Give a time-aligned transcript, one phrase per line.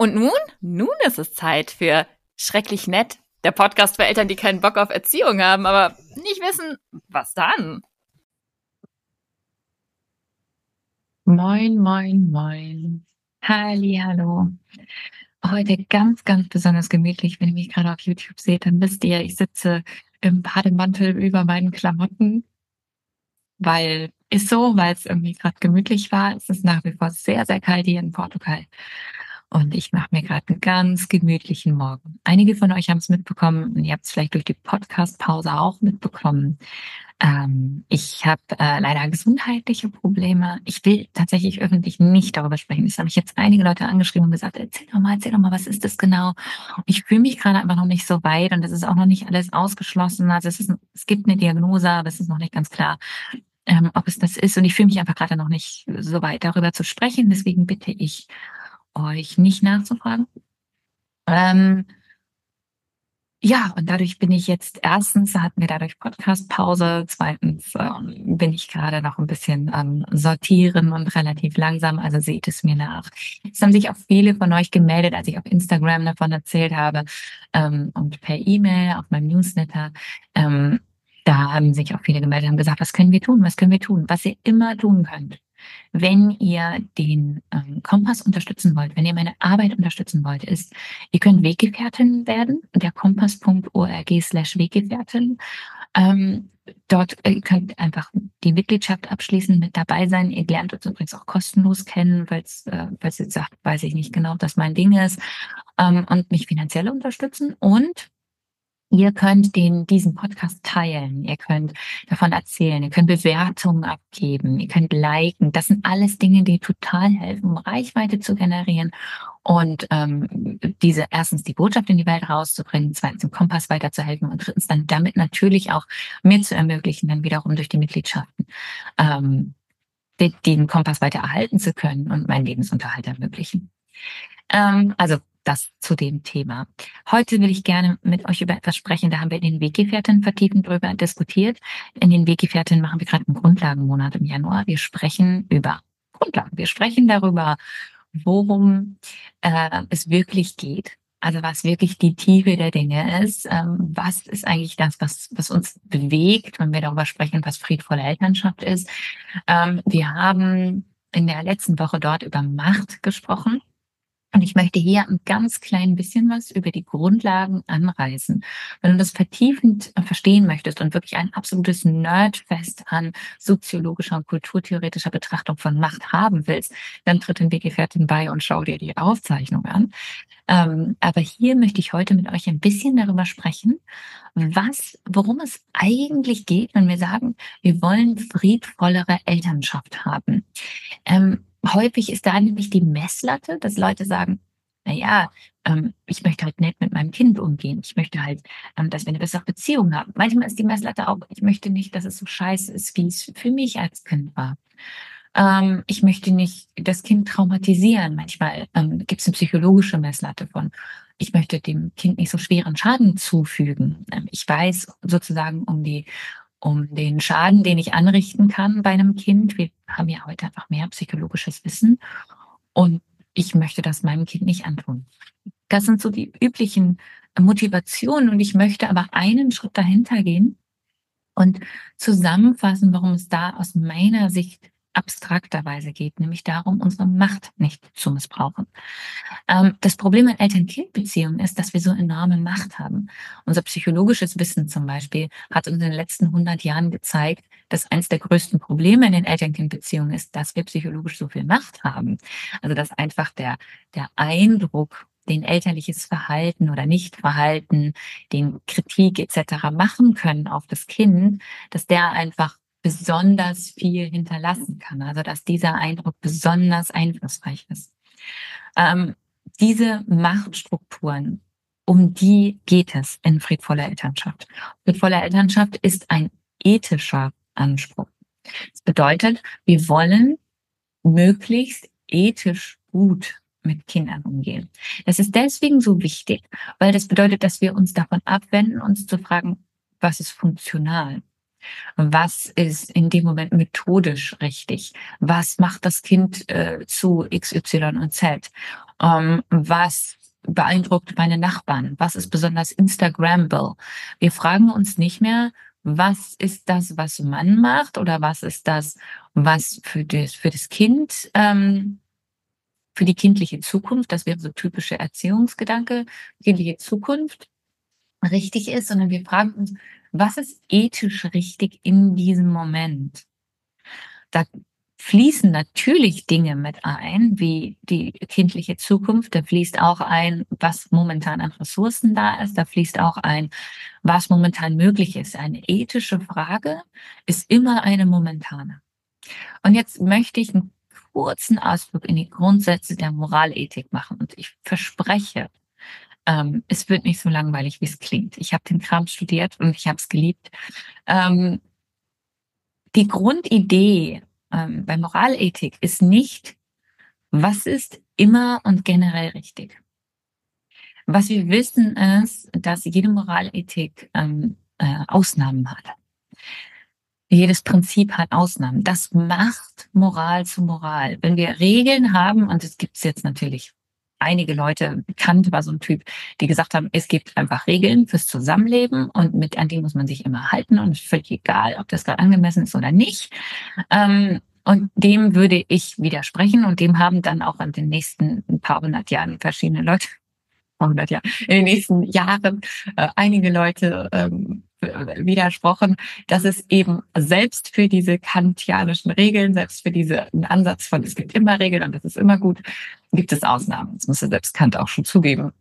[0.00, 0.30] Und nun?
[0.62, 4.88] Nun ist es Zeit für Schrecklich Nett, der Podcast für Eltern, die keinen Bock auf
[4.88, 6.78] Erziehung haben, aber nicht wissen,
[7.08, 7.82] was dann.
[11.26, 13.04] Moin, moin, moin.
[13.42, 14.48] Halli, hallo.
[15.44, 17.38] Heute ganz, ganz besonders gemütlich.
[17.38, 19.84] Wenn ihr mich gerade auf YouTube seht, dann wisst ihr, ich sitze
[20.22, 22.44] im Bademantel über meinen Klamotten,
[23.58, 26.36] weil ist so, weil es irgendwie gerade gemütlich war.
[26.36, 28.64] Es ist nach wie vor sehr, sehr kalt hier in Portugal.
[29.52, 32.20] Und ich mache mir gerade einen ganz gemütlichen Morgen.
[32.22, 35.80] Einige von euch haben es mitbekommen und ihr habt es vielleicht durch die Podcast-Pause auch
[35.80, 36.58] mitbekommen.
[37.18, 40.60] Ähm, ich habe äh, leider gesundheitliche Probleme.
[40.64, 42.86] Ich will tatsächlich öffentlich nicht darüber sprechen.
[42.86, 45.50] Das habe ich jetzt einige Leute angeschrieben und gesagt, erzähl doch mal, erzähl doch mal,
[45.50, 46.34] was ist das genau?
[46.86, 49.26] Ich fühle mich gerade einfach noch nicht so weit und es ist auch noch nicht
[49.26, 50.30] alles ausgeschlossen.
[50.30, 52.98] Also es, ist, es gibt eine Diagnose, aber es ist noch nicht ganz klar,
[53.66, 54.56] ähm, ob es das ist.
[54.56, 57.28] Und ich fühle mich einfach gerade noch nicht so weit darüber zu sprechen.
[57.28, 58.28] Deswegen bitte ich
[58.94, 60.26] euch nicht nachzufragen.
[61.26, 61.86] Ähm,
[63.42, 68.68] ja, und dadurch bin ich jetzt erstens hatten wir dadurch Podcast-Pause, zweitens ähm, bin ich
[68.68, 73.08] gerade noch ein bisschen am Sortieren und relativ langsam, also seht es mir nach.
[73.50, 77.04] Es haben sich auch viele von euch gemeldet, als ich auf Instagram davon erzählt habe
[77.54, 79.90] ähm, und per E-Mail auf meinem Newsletter.
[80.34, 80.80] Ähm,
[81.24, 83.80] da haben sich auch viele gemeldet und gesagt, was können wir tun, was können wir
[83.80, 85.40] tun, was ihr immer tun könnt
[85.92, 90.74] wenn ihr den ähm, Kompass unterstützen wollt, wenn ihr meine Arbeit unterstützen wollt, ist,
[91.12, 95.38] ihr könnt Weggefährtin werden, der kompass.org slash Weggefährtin.
[95.94, 96.50] Ähm,
[96.88, 98.10] dort äh, könnt einfach
[98.44, 100.30] die Mitgliedschaft abschließen, mit dabei sein.
[100.30, 104.12] Ihr lernt uns übrigens auch kostenlos kennen, falls, äh, falls ihr sagt, weiß ich nicht
[104.12, 105.20] genau, ob das mein Ding ist,
[105.78, 107.54] ähm, und mich finanziell unterstützen.
[107.58, 108.10] Und
[108.92, 111.74] Ihr könnt den, diesen Podcast teilen, ihr könnt
[112.08, 115.52] davon erzählen, ihr könnt Bewertungen abgeben, ihr könnt liken.
[115.52, 118.90] Das sind alles Dinge, die total helfen, um Reichweite zu generieren
[119.44, 124.44] und ähm, diese erstens die Botschaft in die Welt rauszubringen, zweitens dem Kompass weiterzuhelfen und
[124.44, 125.86] drittens dann damit natürlich auch
[126.24, 128.46] mir zu ermöglichen, dann wiederum durch die Mitgliedschaften
[128.98, 129.54] ähm,
[130.18, 133.70] den, den Kompass weiter erhalten zu können und meinen Lebensunterhalt ermöglichen.
[134.52, 136.66] Ähm, also das zu dem Thema.
[137.10, 139.10] Heute will ich gerne mit euch über etwas sprechen.
[139.10, 141.58] Da haben wir in den Weggefährten vertiefend drüber diskutiert.
[141.98, 144.66] In den Weggefährten machen wir gerade einen Grundlagenmonat im Januar.
[144.66, 145.80] Wir sprechen über
[146.12, 146.56] Grundlagen.
[146.56, 147.56] Wir sprechen darüber,
[148.12, 148.98] worum
[149.40, 150.96] äh, es wirklich geht.
[151.22, 153.46] Also was wirklich die Tiefe der Dinge ist.
[153.50, 158.02] Ähm, was ist eigentlich das, was, was uns bewegt, wenn wir darüber sprechen, was friedvolle
[158.02, 158.88] Elternschaft ist.
[159.46, 163.60] Ähm, wir haben in der letzten Woche dort über Macht gesprochen.
[164.32, 168.44] Und ich möchte hier ein ganz klein bisschen was über die Grundlagen anreißen.
[168.80, 175.10] Wenn du das vertiefend verstehen möchtest und wirklich ein absolutes Nerdfest an soziologischer und kulturtheoretischer
[175.10, 176.72] Betrachtung von Macht haben willst,
[177.04, 179.92] dann tritt in Weggefährtin bei und schau dir die Aufzeichnung an.
[180.46, 183.80] Ähm, aber hier möchte ich heute mit euch ein bisschen darüber sprechen,
[184.34, 190.44] was, worum es eigentlich geht, wenn wir sagen, wir wollen friedvollere Elternschaft haben.
[191.04, 194.40] Ähm, häufig ist da nämlich die Messlatte, dass Leute sagen,
[194.84, 195.30] na ja,
[195.64, 197.80] ähm, ich möchte halt nett mit meinem Kind umgehen.
[197.84, 198.42] Ich möchte halt,
[198.76, 200.12] ähm, dass wir eine bessere Beziehung haben.
[200.14, 203.30] Manchmal ist die Messlatte auch, ich möchte nicht, dass es so scheiße ist, wie es
[203.34, 204.56] für mich als Kind war.
[205.34, 208.16] Ähm, ich möchte nicht das Kind traumatisieren.
[208.16, 210.70] Manchmal ähm, gibt es eine psychologische Messlatte von,
[211.18, 214.06] ich möchte dem Kind nicht so schweren Schaden zufügen.
[214.12, 216.06] Ähm, ich weiß sozusagen um die
[216.62, 219.56] um den Schaden, den ich anrichten kann bei einem Kind.
[219.56, 221.98] Wir haben ja heute einfach mehr psychologisches Wissen
[222.72, 223.02] und
[223.34, 225.06] ich möchte das meinem Kind nicht antun.
[225.68, 226.98] Das sind so die üblichen
[227.38, 230.58] Motivationen und ich möchte aber einen Schritt dahinter gehen
[231.34, 231.60] und
[231.96, 238.10] zusammenfassen, warum es da aus meiner Sicht abstrakterweise geht, nämlich darum, unsere Macht nicht zu
[238.10, 238.66] missbrauchen.
[239.48, 243.08] Ähm, das Problem in Eltern-Kind-Beziehungen ist, dass wir so enorme Macht haben.
[243.44, 248.08] Unser psychologisches Wissen zum Beispiel hat uns in den letzten 100 Jahren gezeigt, dass eines
[248.08, 252.18] der größten Probleme in den Eltern-Kind-Beziehungen ist, dass wir psychologisch so viel Macht haben.
[252.62, 253.56] Also dass einfach der,
[253.94, 257.94] der Eindruck den elterliches Verhalten oder Nichtverhalten,
[258.32, 259.70] den Kritik etc.
[259.72, 265.02] machen können auf das Kind, dass der einfach besonders viel hinterlassen kann.
[265.02, 267.92] Also dass dieser Eindruck besonders einflussreich ist.
[268.76, 269.14] Ähm,
[269.60, 271.42] diese Machtstrukturen,
[271.84, 274.46] um die geht es in friedvoller Elternschaft.
[274.84, 276.30] Friedvolle Elternschaft ist ein
[276.62, 278.08] ethischer Anspruch.
[278.72, 280.38] Das bedeutet, wir wollen
[281.02, 284.70] möglichst ethisch gut mit Kindern umgehen.
[285.04, 286.42] Das ist deswegen so wichtig,
[286.78, 289.64] weil das bedeutet, dass wir uns davon abwenden, uns zu fragen,
[290.00, 291.22] was ist funktional?
[291.96, 294.92] Was ist in dem Moment methodisch richtig?
[295.20, 298.50] Was macht das Kind äh, zu X, Y und Z?
[299.02, 301.94] Ähm, was beeindruckt meine Nachbarn?
[301.98, 303.74] Was ist besonders Instagrammable?
[304.18, 305.52] Wir fragen uns nicht mehr,
[305.82, 308.98] was ist das, was man macht oder was ist das,
[309.34, 312.00] was für das, für das Kind, ähm,
[312.94, 316.04] für die kindliche Zukunft, das wäre so typische Erziehungsgedanke,
[316.42, 317.48] kindliche Zukunft
[318.30, 319.74] richtig ist, sondern wir fragen uns,
[320.12, 323.24] was ist ethisch richtig in diesem Moment?
[324.30, 324.44] Da
[325.00, 329.34] fließen natürlich Dinge mit ein, wie die kindliche Zukunft.
[329.34, 332.58] Da fließt auch ein, was momentan an Ressourcen da ist.
[332.58, 333.50] Da fließt auch ein,
[334.02, 335.36] was momentan möglich ist.
[335.36, 336.82] Eine ethische Frage
[337.26, 338.82] ist immer eine momentane.
[339.62, 340.72] Und jetzt möchte ich einen
[341.12, 344.18] kurzen Ausflug in die Grundsätze der Moralethik machen.
[344.18, 345.48] Und ich verspreche,
[346.30, 348.38] ähm, es wird nicht so langweilig, wie es klingt.
[348.38, 350.50] Ich habe den Kram studiert und ich habe es geliebt.
[351.06, 351.60] Ähm,
[352.94, 354.22] die Grundidee
[354.52, 356.56] ähm, bei Moralethik ist nicht,
[357.32, 359.82] was ist immer und generell richtig.
[361.06, 365.96] Was wir wissen ist, dass jede Moralethik ähm, äh, Ausnahmen hat.
[367.28, 368.84] Jedes Prinzip hat Ausnahmen.
[368.84, 371.18] Das macht Moral zu Moral.
[371.22, 373.72] Wenn wir Regeln haben, und gibt es jetzt natürlich
[374.20, 376.04] einige Leute, bekannt war so ein Typ,
[376.40, 380.06] die gesagt haben, es gibt einfach Regeln fürs Zusammenleben und mit an die muss man
[380.06, 383.32] sich immer halten und es ist völlig egal, ob das gerade angemessen ist oder nicht.
[383.90, 388.82] Ähm, und dem würde ich widersprechen und dem haben dann auch in den nächsten paar
[388.82, 390.06] hundert Jahren verschiedene Leute,
[390.80, 392.60] 100 Jahre, in den nächsten Jahren
[392.96, 395.96] äh, einige Leute ähm, widersprochen,
[396.26, 401.34] dass es eben selbst für diese kantianischen Regeln, selbst für diesen Ansatz von es gibt
[401.34, 402.58] immer Regeln und das ist immer gut,
[403.12, 403.94] gibt es Ausnahmen.
[403.94, 405.52] Das muss ja selbst Kant auch schon zugeben.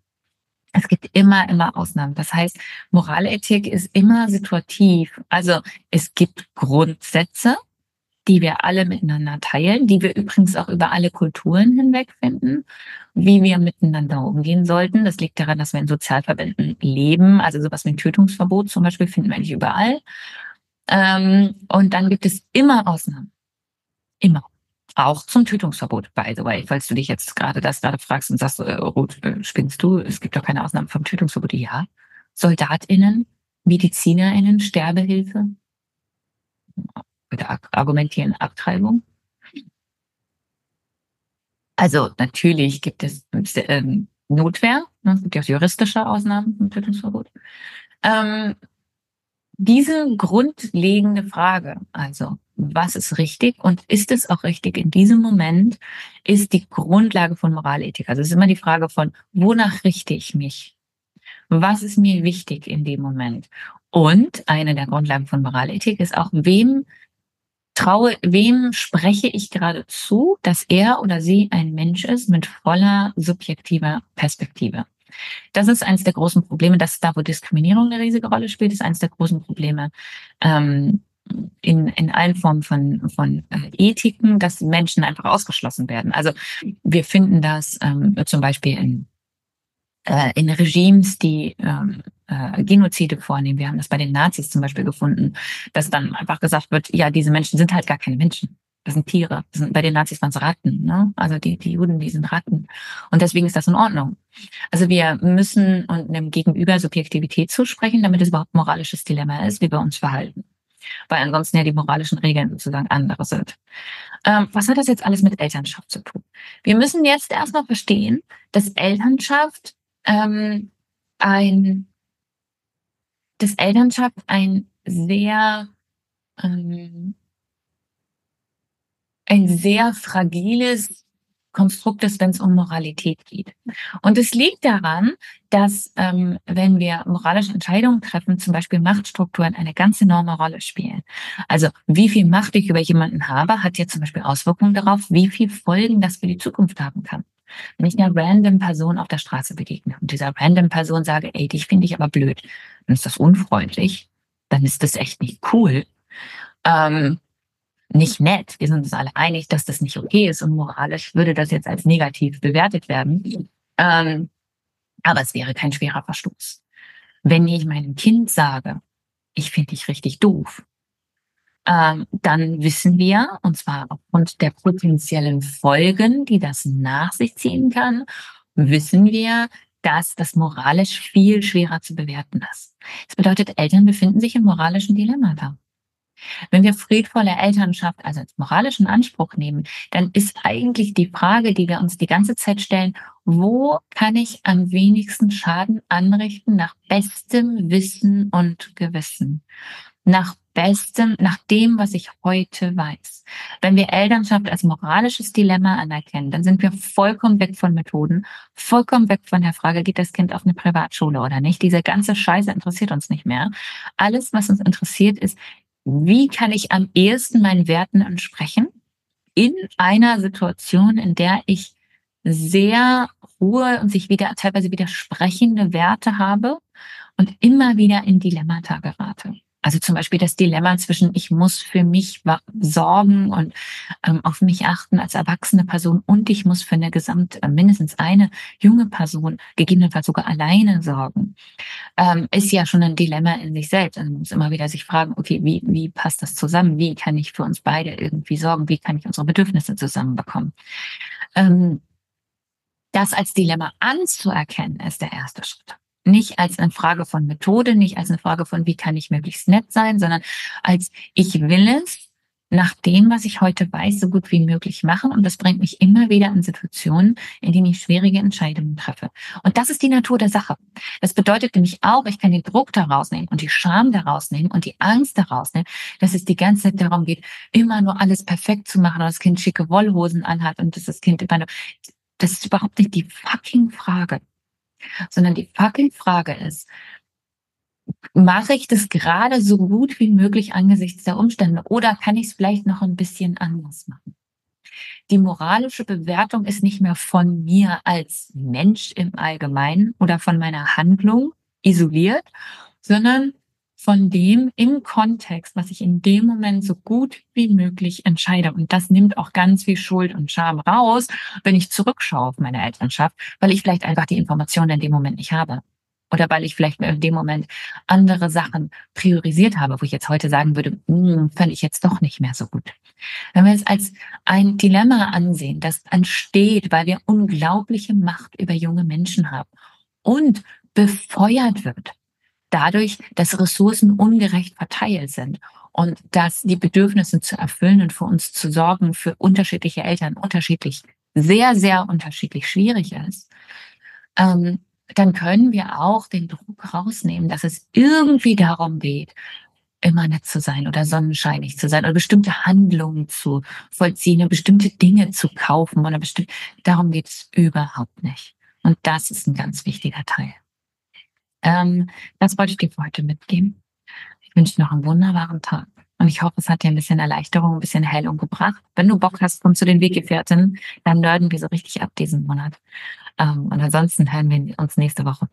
[0.72, 2.14] Es gibt immer, immer Ausnahmen.
[2.14, 2.60] Das heißt,
[2.92, 5.20] Moralethik ist immer situativ.
[5.28, 7.58] Also es gibt Grundsätze,
[8.28, 12.66] die wir alle miteinander teilen, die wir übrigens auch über alle Kulturen hinweg finden,
[13.14, 15.06] wie wir miteinander umgehen sollten.
[15.06, 17.42] Das liegt daran, dass wir in Sozialverbänden leben.
[17.42, 20.00] Also sowas wie ein Tötungsverbot zum Beispiel finden wir eigentlich überall.
[20.88, 23.32] Ähm, und dann gibt es immer Ausnahmen.
[24.20, 24.44] Immer.
[24.96, 26.66] Auch zum Tötungsverbot, by the way.
[26.68, 30.00] Falls du dich jetzt gerade das gerade fragst und sagst, äh, Ruth, äh, spinnst du?
[30.00, 31.54] Es gibt doch keine Ausnahmen vom Tötungsverbot.
[31.54, 31.86] Ja.
[32.34, 33.26] SoldatInnen,
[33.66, 35.46] MedizinerInnen, Sterbehilfe,
[37.30, 39.04] würde argumentieren Abtreibung.
[41.76, 47.32] Also natürlich gibt es ähm, Notwehr, ne, es gibt ja auch juristische Ausnahmen vom Tötungsverbot.
[48.04, 48.56] Ähm,
[49.58, 55.80] diese grundlegende Frage, also was ist richtig und ist es auch richtig in diesem Moment,
[56.26, 58.10] ist die Grundlage von Moralethik.
[58.10, 60.76] Also es ist immer die Frage von, wonach richte ich mich?
[61.48, 63.50] Was ist mir wichtig in dem Moment?
[63.90, 66.86] Und eine der Grundlagen von Moralethik ist auch, wem
[67.80, 73.14] traue, wem spreche ich gerade zu, dass er oder sie ein Mensch ist mit voller
[73.16, 74.86] subjektiver Perspektive.
[75.54, 78.82] Das ist eines der großen Probleme, dass da, wo Diskriminierung eine riesige Rolle spielt, ist
[78.82, 79.92] eines der großen Probleme
[80.42, 81.02] ähm,
[81.62, 86.12] in, in allen Formen von, von äh, Ethiken, dass Menschen einfach ausgeschlossen werden.
[86.12, 86.32] Also
[86.84, 89.08] wir finden das ähm, zum Beispiel in,
[90.06, 93.60] äh, in Regimes, die ähm, äh, Genozide vornehmen.
[93.60, 95.34] Wir haben das bei den Nazis zum Beispiel gefunden,
[95.74, 98.58] dass dann einfach gesagt wird, ja, diese Menschen sind halt gar keine Menschen.
[98.86, 99.44] Das sind Tiere.
[99.52, 100.84] Das sind, bei den Nazis waren es Ratten.
[100.84, 101.12] Ne?
[101.16, 102.68] Also die, die Juden, die sind Ratten.
[103.12, 104.18] Und deswegen ist das in Ordnung.
[104.72, 109.72] Also wir müssen und einem Gegenüber Subjektivität zusprechen, damit es überhaupt moralisches Dilemma ist, wie
[109.72, 110.46] wir uns verhalten.
[111.10, 113.58] Weil ansonsten ja die moralischen Regeln sozusagen andere sind.
[114.26, 116.24] Ähm, was hat das jetzt alles mit Elternschaft zu tun?
[116.64, 119.76] Wir müssen jetzt erstmal verstehen, dass Elternschaft
[120.10, 120.72] ähm,
[121.20, 121.88] ein
[123.40, 125.70] dass Elternschaft ein sehr
[126.44, 127.16] ähm,
[129.26, 131.06] ein sehr fragiles
[131.52, 133.54] Konstrukt ist, wenn es um Moralität geht.
[134.02, 135.14] Und es liegt daran,
[135.50, 141.02] dass ähm, wenn wir moralische Entscheidungen treffen, zum Beispiel Machtstrukturen eine ganz enorme Rolle spielen.
[141.48, 145.30] Also wie viel Macht ich über jemanden habe, hat jetzt zum Beispiel Auswirkungen darauf, wie
[145.30, 147.24] viel Folgen das für die Zukunft haben kann.
[147.78, 151.48] Wenn ich einer random Person auf der Straße begegne und dieser random Person sage, ey,
[151.48, 152.42] dich finde ich aber blöd,
[152.86, 154.10] dann ist das unfreundlich,
[154.50, 155.86] dann ist das echt nicht cool.
[156.64, 157.20] Ähm,
[157.92, 158.56] nicht nett.
[158.60, 161.68] Wir sind uns alle einig, dass das nicht okay ist und moralisch würde das jetzt
[161.68, 163.50] als negativ bewertet werden.
[163.78, 164.30] Ähm,
[165.04, 166.62] aber es wäre kein schwerer Verstoß.
[167.24, 168.82] Wenn ich meinem Kind sage,
[169.34, 170.64] ich finde dich richtig doof,
[171.70, 177.70] ähm, dann wissen wir, und zwar aufgrund der potenziellen Folgen, die das nach sich ziehen
[177.70, 178.06] kann,
[178.56, 179.50] wissen wir,
[179.84, 182.76] dass das moralisch viel schwerer zu bewerten ist.
[183.08, 185.58] Das bedeutet, Eltern befinden sich im moralischen Dilemma da.
[186.52, 191.70] Wenn wir friedvolle Elternschaft also als moralischen Anspruch nehmen, dann ist eigentlich die Frage, die
[191.70, 197.70] wir uns die ganze Zeit stellen, wo kann ich am wenigsten Schaden anrichten nach bestem
[197.70, 199.44] Wissen und Gewissen?
[200.10, 203.24] Nach bestem, nach dem, was ich heute weiß.
[203.62, 208.26] Wenn wir Elternschaft als moralisches Dilemma anerkennen, dann sind wir vollkommen weg von Methoden,
[208.56, 211.62] vollkommen weg von der Frage, geht das Kind auf eine Privatschule oder nicht?
[211.62, 213.52] Diese ganze Scheiße interessiert uns nicht mehr.
[213.98, 215.38] Alles, was uns interessiert, ist,
[215.86, 218.68] wie kann ich am ehesten meinen Werten entsprechen
[219.36, 221.76] in einer Situation, in der ich
[222.24, 226.58] sehr Ruhe und sich wieder teilweise widersprechende Werte habe
[227.16, 229.36] und immer wieder in Dilemmata gerate.
[229.62, 232.24] Also zum Beispiel das Dilemma zwischen, ich muss für mich
[232.60, 233.54] sorgen und
[234.06, 238.00] ähm, auf mich achten als erwachsene Person und ich muss für eine gesamt, äh, mindestens
[238.00, 241.36] eine junge Person, gegebenenfalls sogar alleine sorgen,
[241.98, 243.98] ähm, ist ja schon ein Dilemma in sich selbst.
[243.98, 246.78] Also man muss immer wieder sich fragen, okay, wie, wie passt das zusammen?
[246.78, 248.70] Wie kann ich für uns beide irgendwie sorgen?
[248.70, 250.54] Wie kann ich unsere Bedürfnisse zusammenbekommen?
[251.36, 251.82] Ähm,
[252.94, 255.78] das als Dilemma anzuerkennen, ist der erste Schritt
[256.12, 259.48] nicht als eine Frage von Methode, nicht als eine Frage von, wie kann ich möglichst
[259.48, 260.22] nett sein, sondern
[260.64, 262.10] als ich will es
[262.50, 265.12] nach dem, was ich heute weiß, so gut wie möglich machen.
[265.12, 269.12] Und das bringt mich immer wieder in Situationen, in denen ich schwierige Entscheidungen treffe.
[269.44, 270.56] Und das ist die Natur der Sache.
[271.02, 274.52] Das bedeutet nämlich auch, ich kann den Druck daraus nehmen und die Scham daraus nehmen
[274.52, 275.68] und die Angst daraus nehmen,
[276.00, 279.20] dass es die ganze Zeit darum geht, immer nur alles perfekt zu machen und das
[279.20, 281.48] Kind schicke Wollhosen anhat und dass das Kind immer nur,
[282.18, 284.22] das ist überhaupt nicht die fucking Frage
[285.10, 286.68] sondern die fucking Frage ist,
[288.14, 292.34] mache ich das gerade so gut wie möglich angesichts der Umstände oder kann ich es
[292.34, 294.16] vielleicht noch ein bisschen anders machen?
[295.10, 300.78] Die moralische Bewertung ist nicht mehr von mir als Mensch im Allgemeinen oder von meiner
[300.78, 301.34] Handlung
[301.64, 302.26] isoliert,
[302.82, 303.34] sondern
[303.82, 308.52] von dem im Kontext, was ich in dem Moment so gut wie möglich entscheide.
[308.52, 311.08] Und das nimmt auch ganz viel Schuld und Scham raus,
[311.46, 315.16] wenn ich zurückschaue auf meine Elternschaft, weil ich vielleicht einfach die Informationen in dem Moment
[315.16, 315.62] nicht habe.
[316.12, 317.48] Oder weil ich vielleicht in dem Moment
[317.88, 322.02] andere Sachen priorisiert habe, wo ich jetzt heute sagen würde, hm, fände ich jetzt doch
[322.02, 322.74] nicht mehr so gut.
[323.34, 323.94] Wenn wir es als
[324.26, 329.48] ein Dilemma ansehen, das entsteht, weil wir unglaubliche Macht über junge Menschen haben
[330.02, 330.44] und
[330.74, 331.94] befeuert wird
[332.50, 335.40] dadurch, dass Ressourcen ungerecht verteilt sind
[335.72, 340.82] und dass die Bedürfnisse zu erfüllen und für uns zu sorgen für unterschiedliche Eltern unterschiedlich,
[341.14, 343.30] sehr, sehr unterschiedlich schwierig ist,
[344.18, 344.60] ähm,
[344.96, 349.14] dann können wir auch den Druck rausnehmen, dass es irgendwie darum geht,
[349.82, 354.70] immer nett zu sein oder sonnenscheinig zu sein oder bestimmte Handlungen zu vollziehen oder bestimmte
[354.70, 356.30] Dinge zu kaufen oder bestimmt,
[356.64, 358.36] darum geht es überhaupt nicht.
[358.64, 360.34] Und das ist ein ganz wichtiger Teil.
[361.42, 363.62] Ähm, das wollte ich dir für heute mitgeben.
[364.22, 365.68] Ich wünsche dir noch einen wunderbaren Tag.
[365.98, 368.64] Und ich hoffe, es hat dir ein bisschen Erleichterung, ein bisschen Hellung gebracht.
[368.76, 372.26] Wenn du Bock hast, komm zu den Weggefährten, dann nerden wir so richtig ab diesen
[372.26, 372.60] Monat.
[373.18, 375.28] Ähm, und ansonsten hören wir uns nächste Woche.